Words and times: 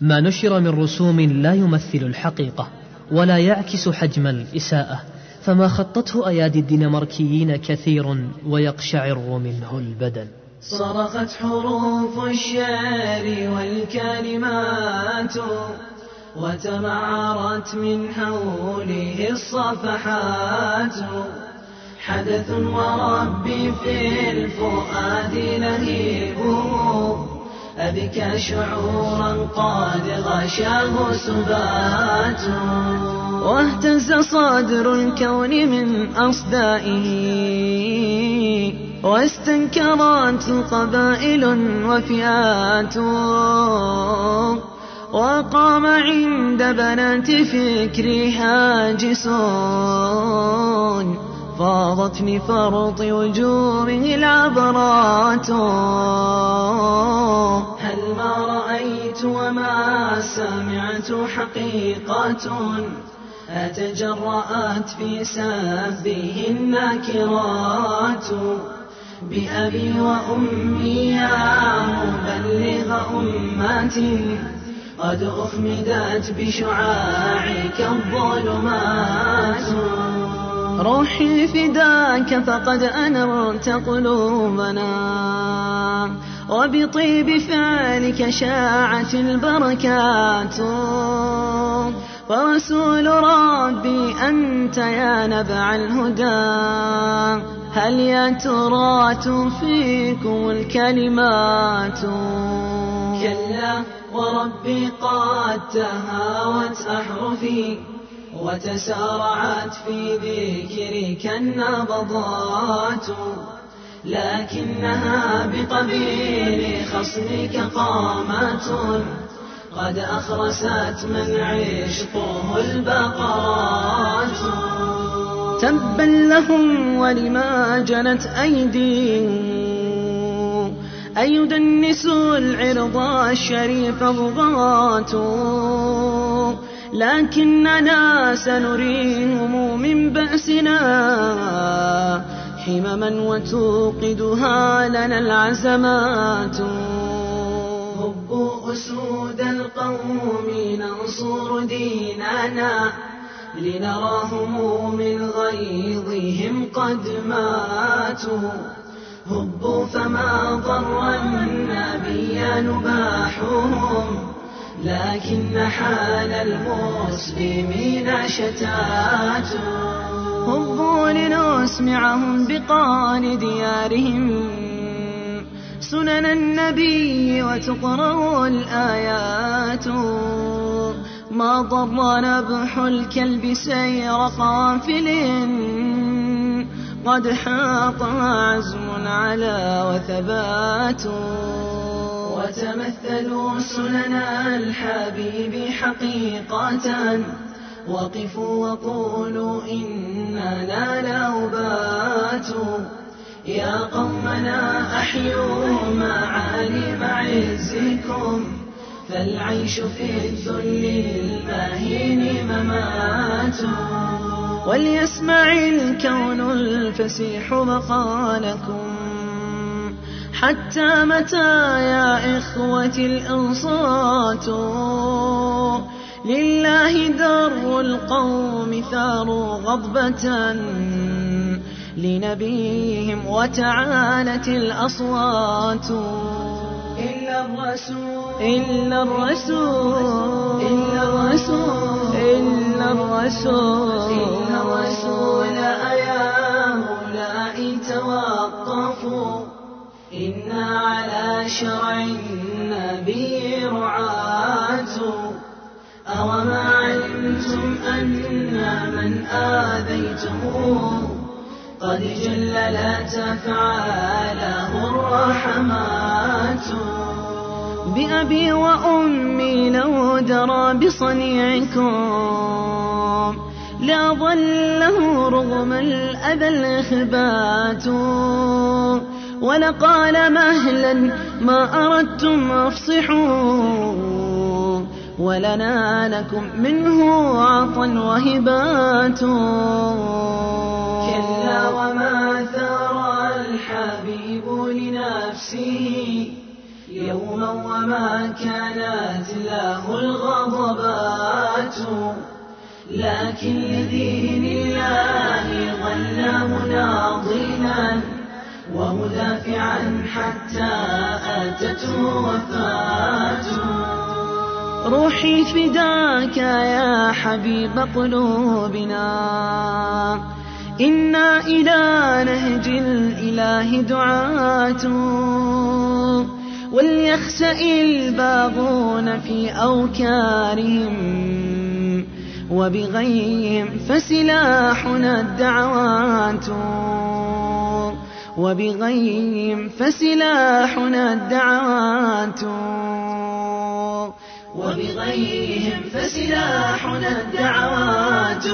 ما 0.00 0.20
نشر 0.20 0.60
من 0.60 0.68
رسوم 0.68 1.20
لا 1.20 1.54
يمثل 1.54 1.98
الحقيقة 2.02 2.68
ولا 3.12 3.38
يعكس 3.38 3.88
حجم 3.88 4.26
الإساءة 4.26 5.00
فما 5.42 5.68
خطته 5.68 6.28
أيادي 6.28 6.58
الدنماركيين 6.58 7.56
كثير 7.56 8.16
ويقشعر 8.46 9.18
منه 9.18 9.78
البدن. 9.78 10.26
صرخت 10.62 11.30
حروف 11.40 12.24
الشعر 12.24 13.50
والكلمات 13.50 15.34
وتمعرت 16.36 17.74
من 17.74 18.08
حوله 18.08 19.28
الصفحات. 19.30 20.94
حدث 22.06 22.50
وربي 22.50 23.72
في 23.72 24.30
الفؤاد 24.30 25.34
لهيبه 25.34 27.31
أبكى 27.78 28.38
شعورا 28.38 29.48
قد 29.56 30.22
غشاه 30.26 31.12
سبات. 31.12 32.40
واهتز 33.42 34.12
صدر 34.12 34.94
الكون 34.94 35.50
من 35.50 36.16
أصدائه. 36.16 37.06
واستنكرت 39.02 40.64
قبائل 40.70 41.44
وفئات. 41.86 42.96
وقام 45.12 45.86
عند 45.86 46.62
بنات 46.62 47.30
فكري 47.30 48.32
هاجسون 48.32 51.31
فاضت 51.62 52.20
لفرط 52.20 53.00
وجوره 53.00 54.04
العبرات. 54.14 55.50
هل 57.80 58.00
ما 58.18 58.34
رأيت 58.48 59.24
وما 59.24 60.20
سمعت 60.20 61.28
حقيقة؟ 61.36 62.44
أتجرأت 63.50 64.88
في 64.98 65.24
سبه 65.24 66.46
الناكرات. 66.50 68.26
بأبي 69.22 70.00
وأمي 70.00 71.10
يا 71.10 71.86
مبلغ 71.86 72.88
أمات 73.10 73.94
قد 74.98 75.22
أخمدت 75.22 76.34
بشعاعك 76.38 77.78
الظلمات. 77.80 79.66
روحي 80.78 81.48
فداك 81.48 82.44
فقد 82.44 82.82
أنرت 82.82 83.68
قلوبنا. 83.68 84.82
وبطيب 86.48 87.38
فعلك 87.38 88.30
شاعت 88.30 89.14
البركات. 89.14 90.60
ورسول 92.28 93.06
ربي 93.06 94.14
أنت 94.28 94.76
يا 94.76 95.26
نبع 95.26 95.74
الهدى. 95.74 97.42
هل 97.74 98.00
يا 98.00 98.30
ترى 98.30 99.14
فيكم 99.60 100.50
الكلمات؟ 100.50 102.00
كلا 103.22 103.82
وربي 104.12 104.88
قد 105.00 105.60
تهاوت 105.74 106.86
أحرفي. 106.86 107.91
وتسارعت 108.42 109.74
في 109.86 110.16
ذكرك 110.16 111.32
النبضات 111.36 113.06
لكنها 114.04 115.46
بقبيل 115.46 116.86
خصمك 116.92 117.56
قامة 117.74 119.00
قد 119.76 119.98
أخرست 119.98 121.06
من 121.06 121.36
عشقه 121.40 122.56
البقرات. 122.60 124.38
تبا 125.60 126.02
لهم 126.02 126.96
ولما 126.96 127.78
جنت 127.78 128.26
أيديهم 128.26 129.52
أن 131.18 131.32
يدنسوا 131.32 132.36
العرض 132.36 132.96
الشريف 133.30 134.02
الضغات 134.02 135.14
لكننا 136.92 138.34
سنريهم 138.34 139.80
من 139.80 140.12
بأسنا 140.12 140.78
حمما 142.66 143.10
وتوقدها 143.10 144.88
لنا 144.88 145.18
العزمات. 145.18 146.56
هبوا 148.00 148.72
أسود 148.72 149.40
القوم 149.40 150.50
ننصر 150.78 151.60
ديننا 151.60 152.92
لنراهم 153.60 154.96
من 154.96 155.30
غيظهم 155.30 156.66
قد 156.74 157.00
ماتوا. 157.28 158.50
هبوا 159.30 159.86
فما 159.86 160.62
ضر 160.66 161.14
النبي 161.14 162.40
نباحهم. 162.60 164.31
لكن 164.84 165.68
حال 165.68 166.32
المسلمين 166.32 168.28
شتات. 168.28 169.56
هبوا 170.48 171.12
لنسمعهم 171.12 172.46
بقان 172.46 173.38
ديارهم. 173.38 174.50
سنن 175.80 176.26
النبي 176.26 177.42
وتقرأ 177.42 178.46
الآيات. 178.46 179.88
ما 181.30 181.62
ضر 181.62 182.20
نبح 182.20 182.78
الكلب 182.78 183.54
سير 183.54 184.28
قافل. 184.38 185.08
قد 187.06 187.30
حاط 187.30 188.02
عزم 188.02 189.06
على 189.06 189.84
وثبات. 189.88 191.02
وتمثلوا 192.52 193.60
سنن 193.60 194.14
الحبيب 194.46 195.68
حقيقة. 195.68 197.20
وقفوا 197.88 198.68
وقولوا 198.68 199.62
إننا 199.70 201.02
لأبات 201.02 202.46
يا 203.46 203.76
قومنا 203.76 204.86
أحيوا 205.00 205.94
معالم 205.94 207.02
عزكم. 207.02 208.44
فالعيش 209.08 209.80
في 209.80 210.04
الذل 210.28 210.84
المهين 211.16 212.46
ممات. 212.46 213.60
وليسمع 214.66 215.52
الكون 215.52 216.50
الفسيح 216.50 217.52
مقالكم. 217.52 218.91
حتى 220.42 221.04
متى 221.04 221.80
يا 221.90 222.38
إخوة 222.38 222.96
الأنصات؟ 222.98 224.48
لله 226.24 227.08
در 227.08 227.80
القوم 227.80 228.84
ثاروا 228.90 229.54
غضبة 229.54 230.52
لنبيهم 231.96 233.26
وتعالت 233.26 234.48
الأصوات. 234.48 235.90
إلا 236.98 237.46
الرسول. 237.46 238.22
إلا 238.40 239.02
الرسول. 239.02 240.60
إلا 240.60 241.02
الرسول. 241.02 242.16
إلا 242.16 242.92
الرسول. 242.92 243.71
شرع 251.62 252.02
النبي 252.02 253.64
رعاة. 253.64 254.98
أوما 256.18 256.62
علمتم 256.68 257.76
أن 257.88 258.06
من 258.96 259.26
آذيته؟ 259.26 260.42
قد 261.80 262.00
جل 262.24 262.52
لا 262.52 263.00
تفعاله 263.00 264.70
الرحمات. 264.90 266.66
بأبي 267.86 268.52
وأمي 268.52 269.70
لو 269.70 270.18
درى 270.18 270.74
بصنيعكم 270.74 271.92
لا 273.80 274.14
ظله 274.14 275.28
رغم 275.28 275.72
الأذى 275.72 276.48
الإخبات. 276.48 277.86
ولقال 279.42 280.32
مهلا 280.32 280.94
ما 281.40 281.86
أردتم 281.86 282.52
أفصحوا 282.52 284.02
ولنا 285.18 286.08
لكم 286.08 286.44
منه 286.58 287.04
عطا 287.42 287.86
وهبات. 287.86 289.18
كلا 291.10 291.68
وما 291.68 292.46
ثار 292.52 292.96
الحبيب 293.36 294.46
لنفسه 294.48 296.28
يوما 296.92 297.50
وما 297.50 298.32
كانت 298.44 299.28
له 299.44 299.98
الغضبات. 299.98 301.76
لكن 302.90 303.54
لدين 303.54 304.44
الله 304.44 305.46
ظل 305.82 306.18
مناضلا. 306.48 308.21
ومدافعا 308.74 310.02
حتى 310.14 310.70
أتته 311.26 312.06
وفاته. 312.06 313.62
روحي 314.86 315.44
فداك 315.44 316.36
يا 316.36 317.12
حبيب 317.12 317.88
قلوبنا. 317.96 319.02
إنا 320.80 321.40
إلى 321.40 322.24
نهج 322.24 322.68
الإله 322.68 323.80
دعاة. 323.80 324.86
وليخسأ 326.72 327.60
الباغون 327.60 329.20
في 329.20 329.50
أوكارهم. 329.50 330.92
وبغيهم 332.50 333.68
فسلاحنا 333.88 335.20
الدعوات. 335.20 336.48
وبغيهم 338.38 339.68
فسلاحنا 339.68 341.12
الدعوات. 341.12 342.42
وبغيهم 344.56 345.80
فسلاحنا 345.92 347.20
الدعوات. 347.20 348.46